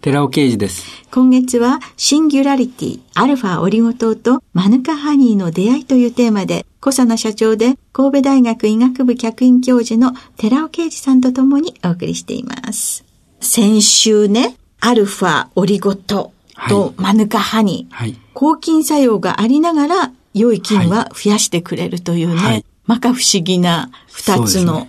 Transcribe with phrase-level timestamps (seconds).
[0.00, 0.84] 寺尾啓二です。
[1.10, 13.04] 今月はシンギュラリティ、アルファオリゴ糖とマヌカハニーの出会いというテーマで、小佐奈社長で神戸大学医学部客員教授の寺尾啓二さんと共にお送りしています。
[13.40, 16.32] 先週ね、アルファオリゴ糖
[16.68, 24.86] とマヌカハニー、はい、抗菌作用がありながら良い菌は増やしてくれるというね、はい、まか不思議な二つの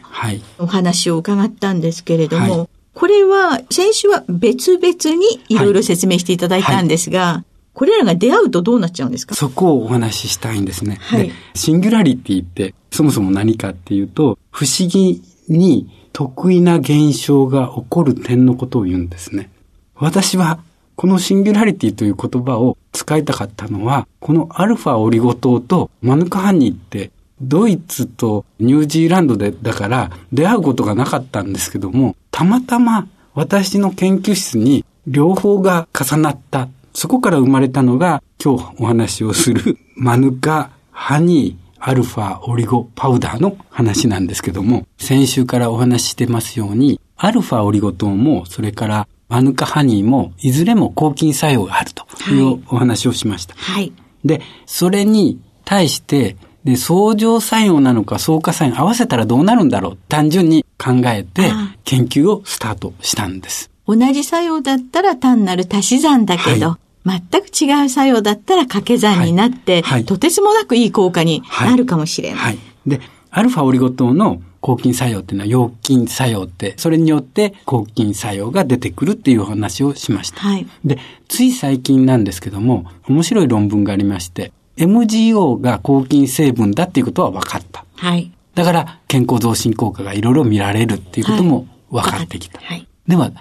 [0.60, 2.70] お話を伺ったんですけれども、
[3.00, 9.36] これは、先週は別々にいろいろ説明していただいたんですが、はいはい、これらが出会うとどうなっちゃうんですか？
[9.36, 10.98] そこをお話ししたいんですね。
[11.00, 19.50] はい、シンギュラリティってそもそも何かっていうと、不思議に得意な現象が起こる点のことを言うんですね。
[19.96, 20.60] 私は
[20.98, 36.68] このシンギュラリティという言葉を使いたかったのは、このアルファオリゴ糖とマヌカハニーってドイツとニュージーランドで、だから出会うことがなかったんですけども、たまたま私の研究室に両方が重なった。
[36.94, 53.56] そこから生まれたのが今日お話をするマヌカ、ハニー、アルファオリゴパウダーの話なんですけども、先週からお話ししてますように、アルファオリゴ糖も、それからマヌカハニーも、いずれも抗菌作用があるというお話をしました。
[53.56, 53.94] はい。
[54.26, 56.36] で、それに対して、
[56.70, 61.52] で、相乗作用なのか相加作用合わせたらどうなるんだろう単純に考えて
[61.84, 63.72] 研究をスタートしたんです。
[63.88, 72.40] 同じ作用だったら単なる足し算だけど、はい、全く違う作用だったら掛け算になって、はいはい、とてつもなくいい効果になるかもしれない。
[72.40, 72.60] はい。
[72.86, 80.42] で、アルファオリゴ糖の抗菌作用っていうのは、陽菌作用って、それによって抗菌作用が出てくるっていうお話をしました。
[80.42, 80.68] はい。
[80.84, 87.86] で、つい最近なんですけども、面白い論文がありまして、MGO が抗菌成分だっていうことは分かった。
[87.96, 88.32] はい。
[88.56, 92.60] だから、健康増進効果がいろいろ見られるっていうことも分かってきた。
[92.60, 92.88] はい。
[93.08, 93.32] では、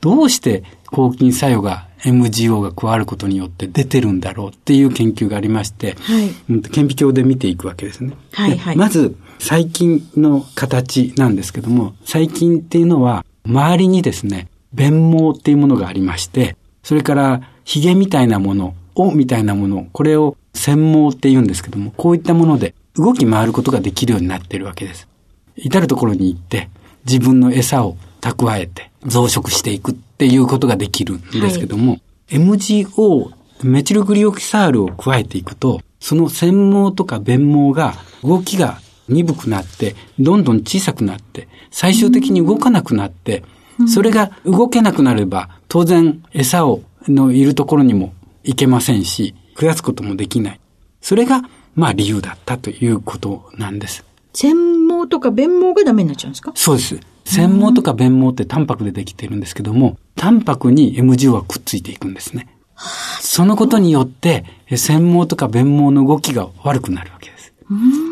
[0.00, 8.14] どうして抗菌作用が MGO が加わることによって出てるんだろうっていう研究がありまして、はい、顕微鏡で見ていくわけですね。
[8.32, 25.08] はい、はい、まず、細菌の形なんですけども、細菌っていうのは、周りにですね、弁毛っていうものがありまして、それから、髭みたいなもの、尾みたいなもの、これを専門って言うんですけども、こういったもので動き回ることができるようになっているわけです。
[25.56, 26.68] 至るところに行って、
[27.04, 31.98] 自分の餌を蓄えて増殖していくっていうことができるんですけども、は
[32.30, 33.30] い、MGO、
[33.62, 43.44] メチルグリオキサールを加えていくと、その繊毛とか弁毛が動きが鈍くなって、どんどん小さくなって、最終的に動かなくなって、
[43.88, 50.60] それが動けなくなれば、当然餌をのいるところにも行けませんし、増やすこともできない。
[51.00, 51.42] それが、
[51.74, 54.04] まあ理由だったということなんです。
[54.32, 54.54] 繊
[54.88, 56.52] 毛とか弁毛がダメになっちゃうんですか？
[56.54, 56.98] そうです。
[57.24, 62.48] 繊毛とか弁毛ってタンパクでできてるんですけども、タンパクに MGO はくっついていくんですね。
[63.20, 64.44] そのことによって、
[64.76, 67.52] 繊毛とか弁毛の動きが悪くなるわけです。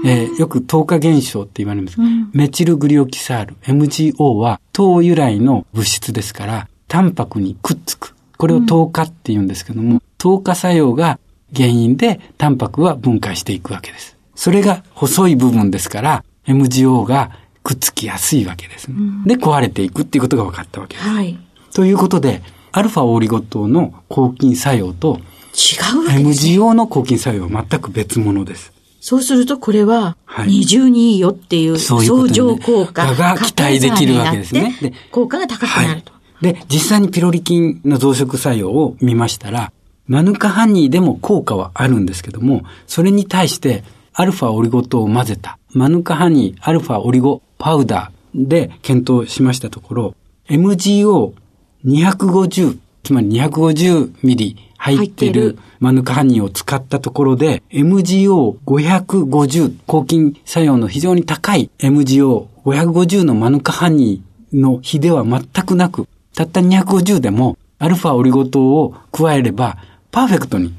[0.05, 1.99] えー、よく糖化現象って言われます。
[2.33, 8.15] メチルグリオキサール、MGO は糖由来の物質ですから、タンパクにくっつく。
[8.37, 11.21] これを糖化って言うんですけども、糖化作用が
[11.55, 14.17] 原因でタンパクは分解していくわけです。
[14.35, 17.31] それが細い部分ですから、MGO が
[17.63, 21.09] くっつきやすいわけです、ね、うん、で、壊れていくっていうことが分かったわけです。
[21.09, 21.39] はい。
[21.73, 22.43] ということで、
[22.73, 25.21] アルファオリゴ糖の抗菌作用と
[25.55, 26.55] 違うわけですね。
[26.59, 28.73] MGO の抗菌作用は全く別物です。
[29.01, 30.17] そうするとこれは、
[30.47, 34.77] 二重にいいよっていう相乗効果が期待できるわけですね。
[34.81, 36.13] で、効果が高くなると。
[36.41, 39.73] で、実際にピロリ菌の増殖作用を見ましたら、
[40.07, 45.59] マヌカハニーでも効果はあるんですけども、それに対してアルファオリゴ糖を混ぜた。
[45.73, 50.15] マヌカハニーアルファオリゴパウダーで検討しましたところ、
[50.49, 69.79] MGO250、つまり250ミリ入ってるマヌカハニーを使ったところで、MGO550 抗菌作用の非常に高い MGO550 のマヌカハニーの比では全くなく、たった250でもアルファオリゴ糖を加えれば、
[70.15, 70.73] パーフェクトに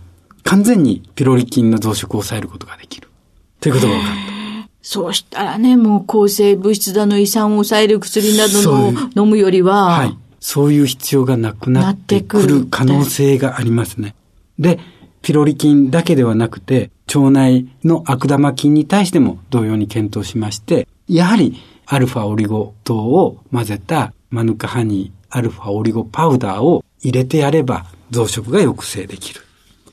[0.44, 3.10] 完全にピロリ菌の増殖を抑えることができる。
[3.60, 4.16] ということが分かっ
[4.64, 4.70] た。
[4.82, 10.18] そうしたらね、もう抗生物質だの胃酸を抑える薬などの飲むよりは、はい。
[10.40, 14.16] そういう必要がなくなってくる可能性がありますね。
[14.58, 14.80] で、
[15.22, 29.42] ピロリ菌だけではなくて、腸内の悪玉菌に対しても同様に検討しまして、やはりアルファオリゴ糖を混ぜたマヌカハニーアルファオリゴパウダーを入れてやれば増殖が抑制できる。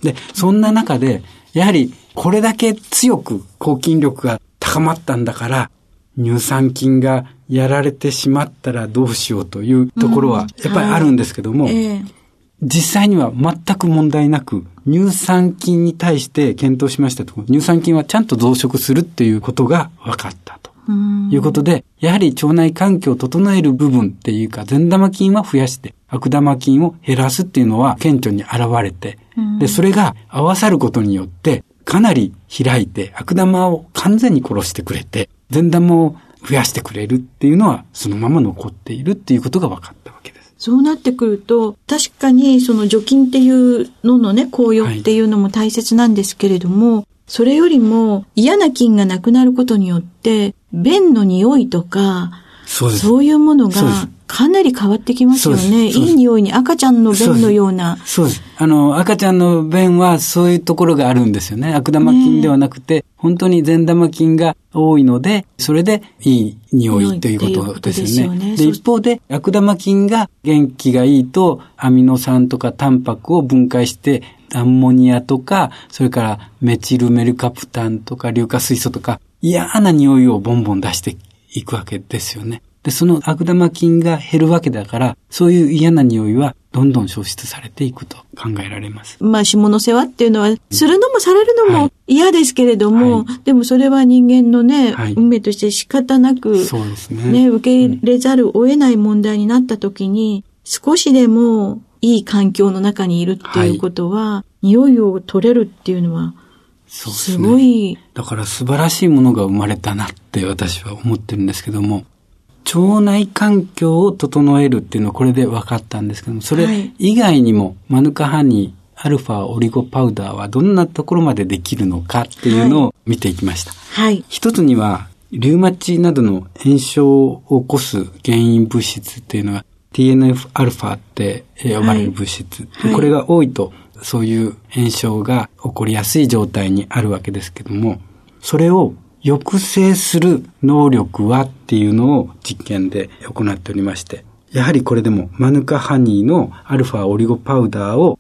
[0.03, 1.23] で、そんな中で、
[1.53, 5.71] やはりこれだけ強く抗菌力が高まったんだから、
[6.19, 11.85] 乳酸菌がやられてしまったらどうしようというところはやっぱりあるんですけども、うんはい。
[11.85, 12.13] えー、
[12.63, 17.35] 実際には全く問題なく、乳酸菌に対して検討しましたと。
[17.35, 20.73] ころ、乳酸菌はちゃんと増殖するっていうことが分かったと。
[21.31, 29.19] いうことで、やはり腸内環境を整える部分っていうか、善玉菌は増やして、悪玉菌を減らすっていうのは顕著に現れて、
[29.59, 36.17] で、それが合わさることによって、かなり開いて悪玉を完全に殺してくれて、善玉を
[36.47, 40.55] 増やしてくれるっていうのはそのまま残っているっていうことが分かったわけです。
[40.59, 55.89] そうなってくると、確かにその除菌っていうののね、紅葉っていうのも大切なんですけれども、はい、それよりも嫌な菌がなくなることによって、便の匂いとか、そうそういうものがかなり変わってきますよね。
[55.89, 57.99] いい匂いに赤ちゃんの便のような。
[58.05, 58.43] そうです。
[58.57, 61.75] あの、赤ちゃんの便はそういうところがあるんですよね。
[61.75, 68.57] 悪玉菌ではなくて、ね、本当に善玉菌が多いので、それでいい匂いということですよね。
[68.57, 74.23] で、一方で悪玉菌が元気がいいと、アミノ酸とかタンパクを分解して、
[74.55, 81.17] アンモニアとか、それからメチルメルカプタンとか硫化水素とか、嫌な匂いをボンボン出して
[81.55, 82.63] いくわけですよね。
[82.83, 89.23] で、その悪玉菌が減るわけだから、そういう嫌な匂いはどんどん消失されていくと考えられます。
[89.23, 97.31] まあ、下の世話っていうのは、するのもされるのも嫌ですけれども、はい、でもそれは人間のね、はい、運命として仕方なく、そうですね。
[97.31, 106.35] ね、受け入れざるを得ない問題になった時に、少しでもいい環境の中にいるっていうことは、はい、匂いを取れるっていうのは、
[106.95, 107.37] そうですね。
[107.37, 107.99] すごい。
[108.13, 112.05] だから素晴らしいものが生まれたなって私は思ってるんですけども、
[112.67, 123.73] 腸内環境を整えるっていうのはこれで分かったんですけども、それ以外にも、マヌカハニー、アルファオリゴパウダーはどんなところまでできるのかっていうのを見ていきました。
[123.73, 124.23] はい。
[124.29, 129.65] 一つには、リュウマチなどの炎症を起こす原因物質っていうのは
[129.95, 138.01] TNF-α って呼ばれる物質、はい、これが多いとそういう炎症が起こりやすい状態にあるわけですけども、
[138.41, 138.95] それを
[139.25, 148.19] 抑制する能力はっていうのを実験で行っておりまして、やはりこれでもマヌカハニーのアルファオリゴパウダーを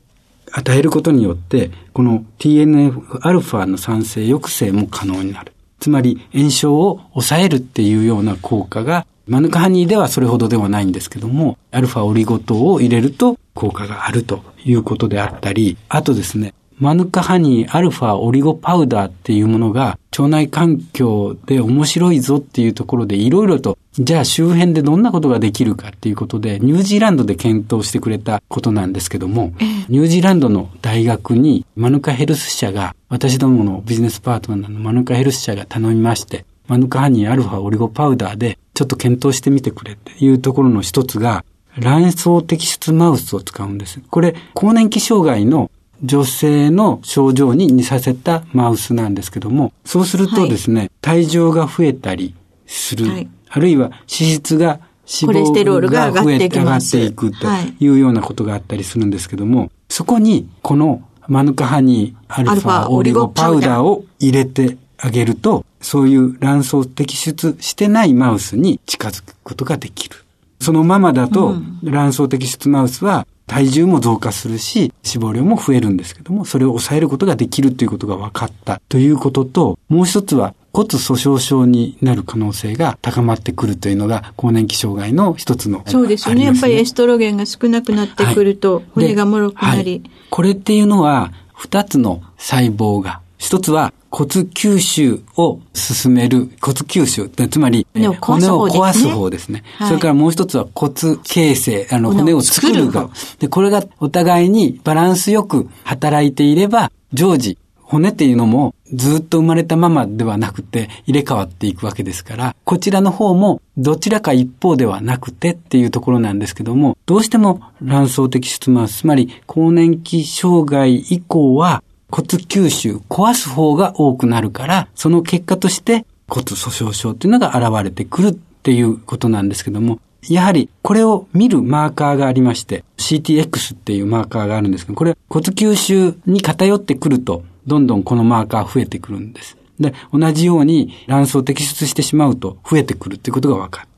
[0.52, 5.52] 与えることによって、この TNF-α の酸性抑制も可能になる。
[5.80, 29.52] つまり炎症を抑えるっていうような効果が、マヌカハニーではそれほどではないんですけども、アルファオリゴ糖を入れると効果があるということであったり、あとですね、マヌカハニーアルファオリゴパウダーっていうものが腸内環境で面白いぞっていうところでいろいろとじゃあ周辺でどんなことができるかっていうことでニュージーランドで検討してくれたことなんですけども、
[29.88, 41.44] ニュージーランドの大学にマヌカヘルス社が私どものビジネスパートナーのマヌカヘルス社が頼みましてマヌカハニーアルファオリゴパウダーでちょっと検討してみてくれっていうところの一つが
[41.78, 44.00] 卵巣摘出マウスを使うんです。
[44.10, 45.70] これ、更年期障害の
[46.02, 52.34] 女性の症状に似させたマウスなんですけども、そうするとですね、はい、体重が増えたり
[52.66, 57.46] する、はい、あるいは脂質が脂肪が増えて上がっていくと
[57.78, 70.16] いうようなことがあったりするんですけども、そこにこのマヌカハニーアルファオリゴパウダーを入れてあげると、そういう卵巣摘出してないマウスに近づくことができる。
[70.60, 78.80] そのままだと、卵巣摘出マウスは体重も増加するし、脂肪量も増えるんですけども、それを抑えることができるということが分かった。
[78.88, 86.44] ということと、もう一つは骨粗鬆症になる可能性が高まってくるというのが更年期障害の一つの、そうですよね。
[86.44, 97.88] やっぱりエストロゲンが少なくなってくると、骨が脆くなり、はい、これっていうのは、二つの細胞が、一つは骨吸収を進める骨吸収、つまり
[98.20, 99.64] 骨を壊す方ですね。
[99.80, 103.11] それからもう一つは骨形成、あの骨を作る側。
[103.40, 121.82] で、これがお互いにバランスよく働いていれば、常時、骨っていうのもずっと生まれたままではなくて入れ替わっていくわけですから、こちらの方もどちらか一方ではなくてっていうところなんですけども、どうしても卵巣的出毛、つまり更年期障害以降は
[122.12, 139.57] 骨吸収、壊す方が多くなるから、その結果として骨粗鬆症っていうのが現れてくるっていうことなんですけども、やはりこれを見るマーカーがありまして、CTX っていうマーカーがあるんですけど、これ骨吸収に偏ってくると、どんどんこのマーカー増えてくるんです。
[139.81, 143.88] で、同じように卵巣を摘出してしまうと増えてくるっていうことがわかる。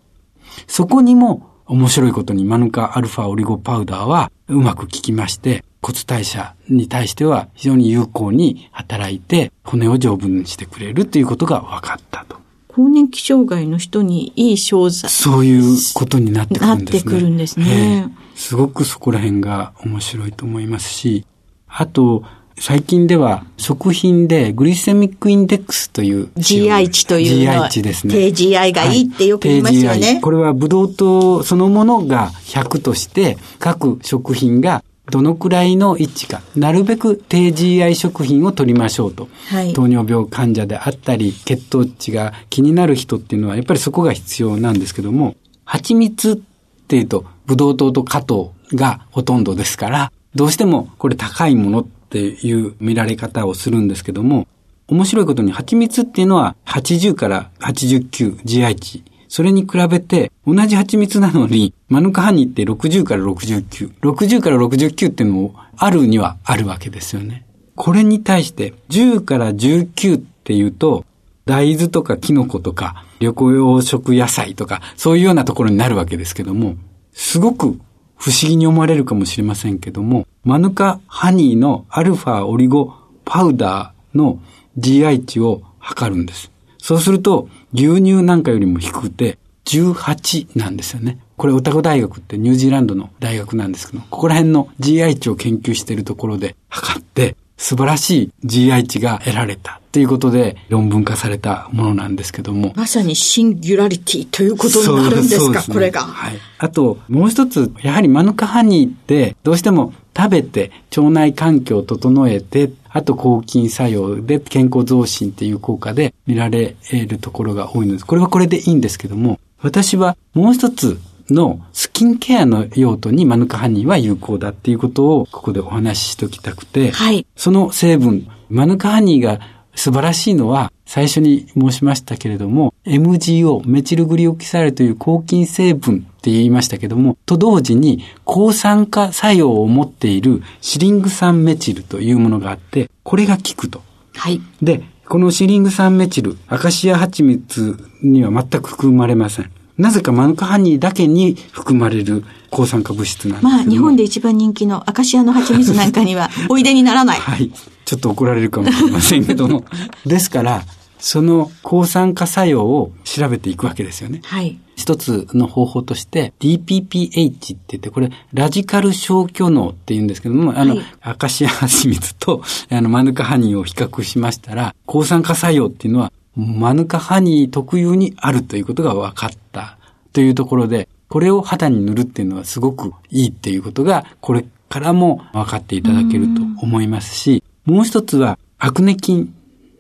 [0.68, 12.38] そこにも面白いことにマヌカアルファオリゴパウダーはうまく効きまして、骨代謝に対しては非常に有効に働いて骨を丈夫にしてくれるということが分かったと。
[12.68, 15.10] 更年期障害の人にいい商材。
[15.10, 17.00] そういうことになってくるんですね。
[17.00, 18.16] なってくるんですね。
[18.34, 21.26] すごくそこら辺が面白いと思いますし、
[21.68, 22.24] あと、
[22.58, 28.14] 最近では食品でグリセミックインデックスという GI 値というの GI 値ですね。
[28.14, 30.06] 低 GI がいいってよく言いますよね。
[30.06, 39.28] はい、これはブドウ糖そのものが100として各食品がどのくらいの位置か、なるべく低 GI 食品を取りましょうと。
[39.50, 46.36] はい、糖尿病患者であったり、血糖値が気になる人っていうのは、やっぱりそこが必要なんですけども、蜂蜜っ
[46.86, 54.46] ていうと、ブドウ糖と果糖がほとんどですから、どうしてもこれ高いものっていう見られ方をするんですけども、
[54.88, 59.02] 面白いことに蜂蜜っていうのは80から89 GI 値
[59.34, 63.98] それに比べて、同じ蜂蜜なのに、マヌカハニーって60から69。
[63.98, 67.44] 60から69っていうのもあるにはあるわけですよね。
[67.74, 71.04] これに対して、10から19っていうと、
[71.46, 73.42] 大豆とかキノコとか、緑黄
[73.82, 76.76] 色野菜とか、そういうようなところになるわけですけども、
[77.12, 77.76] すごく
[78.14, 84.38] 不思議に思われるかもしれませんけども、マヌカハニーのアルファオリゴパウダーの
[84.78, 86.53] GI 値を測るんです。
[86.84, 91.16] そうすると、牛乳なんかよりも低くて、18なんですよね。
[91.38, 102.74] これオタゴ大学ってニュージーランドの大学なんですけど、ここら辺の GI 値を研究しているところで測って、素晴らしい GI 値が得られたということで論文化されたものなんですけども。
[102.76, 106.02] まさにシンギュラリティということになるんですか、すね、これが。
[106.02, 106.38] はい。
[106.58, 118.06] あと、もう一つ、やはりマヌカハニーってどうしても食べて腸内環境を整えて、あと抗菌作用で健康増進っていう効果で見られるところが多いのです。
[118.06, 129.40] これはこれでいいんですけども、私はもう一つのスキンケアの用途にマヌカハニーは有効だっていうことをここでお話ししておきたくて、はい、その成分、マヌカハニーが
[129.74, 143.82] 素晴らしいのは、最初に申しましたけれども、MGO、メチルグリオキサールという抗菌成分って言いましたけども、と同時に抗酸化作用を持っているシリング酸メチルというものがあって、これが効くと。
[144.14, 144.40] はい。
[144.62, 149.50] で、このシリング酸メチル、アカシア蜂蜜には全く含まれません。
[149.76, 157.18] なぜかマヌカハニーだけに含まれる抗酸化物質なんですまあ、日本で一番人気のアカシアの蜂蜜なんかには、 おいでにならない。
[157.18, 157.50] はい。
[157.84, 159.66] ちょっと怒られるかもしれませんけども。
[160.06, 160.64] ですから、
[160.98, 164.22] その抗酸化作用を調べていくわけですよね。
[164.24, 164.56] はい。
[164.76, 179.78] 一つの方法として DPPH って言って、これラジカル消去能って言うんですけども、あの、はい、アカシア蜂蜜とあのマヌカハニーを比較しましたら、抗酸化作用っていうのはマヌカハニー特有にあるということが分かった
[180.12, 189.34] というところで、これを肌に塗るっていうのはすごくいいっていうことが、これからも分かっていただけると思いますし、もう一つはアクネ菌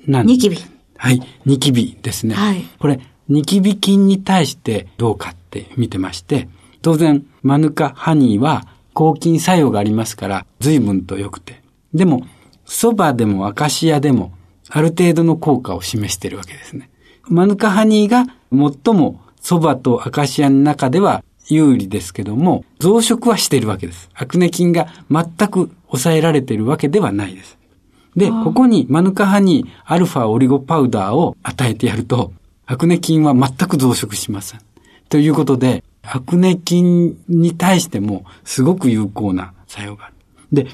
[0.06, 0.36] なんです。
[0.36, 0.58] ニキビ。
[0.96, 2.34] はい、ニキビですね。
[2.34, 2.64] はい。
[2.78, 6.48] これ、ニキビ菌に対してどうかって見てまして、
[6.82, 11.62] 当然、マヌカハニーは抗菌作用がありますから、随分と良くて。
[11.94, 12.26] でも、
[12.66, 14.32] 蕎麦でもアカシアでも、
[14.68, 16.90] ある程度の効果を示しているわけですね。
[17.28, 24.10] マヌカハニーが最も蕎麦とアカシアの中では有利ですけども、増殖はしているわけです。
[24.14, 27.58] アクネ菌が全く抑えられているわけではないです。
[28.16, 32.32] で、ここにマヌカハニーアルファオリゴパウダーを与えてやると、
[32.66, 34.60] アクネ菌は全く増殖しません。
[35.08, 40.14] ということで、アクネ菌に対してもすごく有効な作用がある。
[40.52, 40.66] で、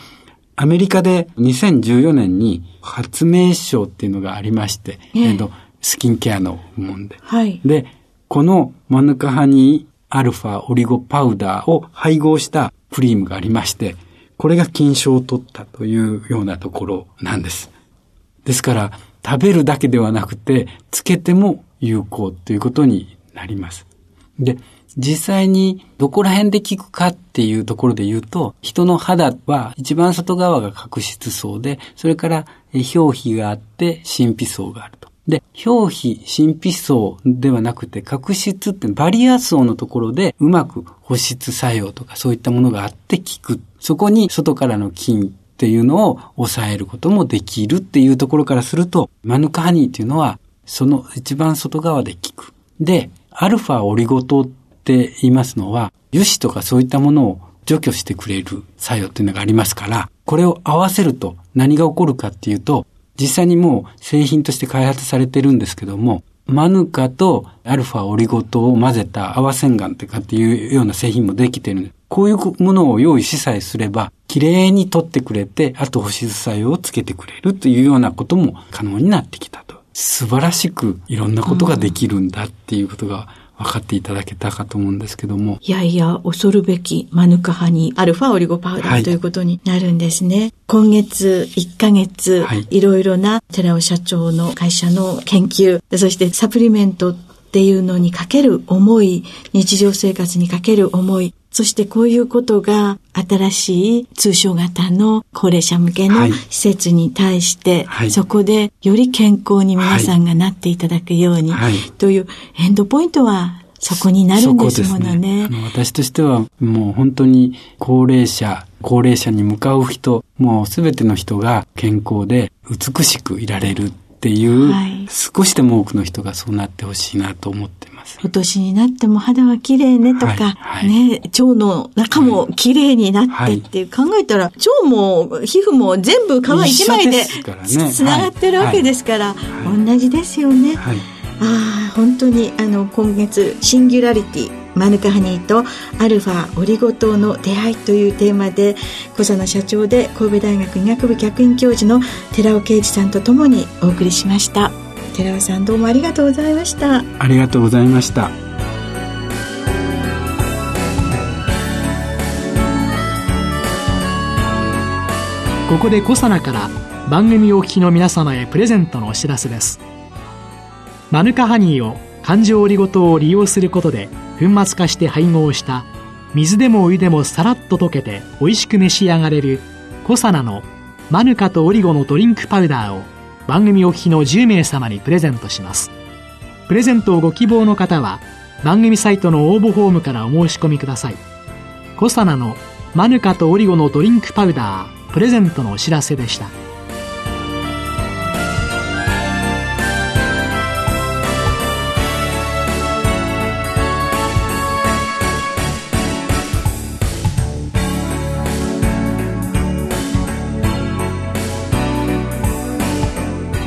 [0.56, 7.16] アメリカで2014年に発明賞っていうのがありまして、えー、えと、スキンケアの部門で。
[7.22, 7.60] はい。
[7.64, 7.86] で、
[8.28, 13.96] このマヌカハニーアルファオリゴパウダーを配合したクリームがありまして、
[14.36, 17.70] これが金賞を取ったというようなところなんです。
[18.44, 18.92] ですから、
[19.24, 23.86] 食べるだけではなくて、つけても有効ということになります。
[24.38, 24.58] で、
[24.96, 35.08] 実際にどこら辺で効くかっていうところで言うと、人の肌は一番外側が角質層で、それから表皮があって神秘層があると。
[35.28, 43.60] で、表皮、神秘層ではなくて角質ってバリア層のところでうまく保湿作用とかそういったものがあって効く。
[43.78, 50.39] そこに外からの菌っていうのを抑えることもできるっていうところからすると、マヌカハニーっていうのは
[50.70, 52.54] その一番外側で効く。
[52.78, 62.86] で、アルファオリゴ糖って言いますのは、油脂とかそういったものを除去してくれる作用っていうのがありますから、これを合わせると何が起こるかっていうと、
[63.20, 79.79] 実際にもう製品として開発されてるんですけども、マヌカとアルファオリゴ糖を混ぜた泡洗顔ってかっていうような製品もできてるこういうものを用意しさえすれば、綺麗に取ってくれて、あと保湿作用をつけてくれるというようなことも可能になってきたと。
[80.00, 83.28] 素晴らしくいろんなことができるんだっていうことが
[83.58, 85.58] 分かっていただけたかと思うんですけども。
[85.60, 90.54] いやいや、恐るべきマヌカハニー、アルファオリゴパウダー、はい、ということになるんですね。
[90.66, 97.14] 今月1ヶ月、はい、いろいろな寺尾社長の会社の研究、そしてサプリメントっ
[97.52, 112.26] ていうのにかける思い、日常生活にかける思い、そしてこういうことが新しい通所型の高齢者向けの施設に対して、はい、そこでより健康に皆さんがなっていただくように、はい、という
[112.58, 115.48] エンドポイントはそこになるんですものね。
[115.48, 115.64] ね。
[115.64, 128.20] 私としてはもう本当に高齢者、高齢者に向かう人、もうすべての人が健康で美しくいられるっていう、はい、少しでも多くの人がそうなってほしいなと思ってます。
[128.20, 137.24] 今年になっても肌は綺麗ねとか、はいはい、ね、腸の中も綺麗になってって考えたら、腸も皮膚も全部皮一枚で
[137.64, 140.76] つながってるわけですから、同じですよね。
[141.42, 145.64] ああ、本当にあの今月シンギュラリティマヌカハニーと
[146.02, 148.76] アルファオリゴ糖の出会いというテーマで
[149.12, 152.00] 小佐野社長で神戸大学医学部客員教授の
[152.34, 154.70] 寺尾啓二さんとともにお送りしました
[155.20, 157.04] 寺尾さんどうもありがとうございました。
[157.18, 158.30] ありがとうございました。
[165.68, 166.70] ここで小佐奈から
[167.10, 169.78] 番組お聞きの皆様へプレゼントのお知らせです。
[171.10, 175.84] マヌカハニーを環状オリゴ糖を利用することで粉末化して配合した
[176.34, 179.60] 水でもお湯でもさらっと溶けて美味しく召し上がれる
[180.06, 180.62] コサナの
[181.10, 185.90] マヌカとオリゴのドリンクパウダーを番組お聞きの10名様にプレゼントします。
[186.68, 188.20] プレゼントをご希望の方は
[188.64, 191.16] 番組サイトの応募フォームからお申し込みください。
[191.96, 192.56] コサナの
[192.94, 196.46] マヌカとオリゴのドリンクパウダープレゼントのお知らせでした。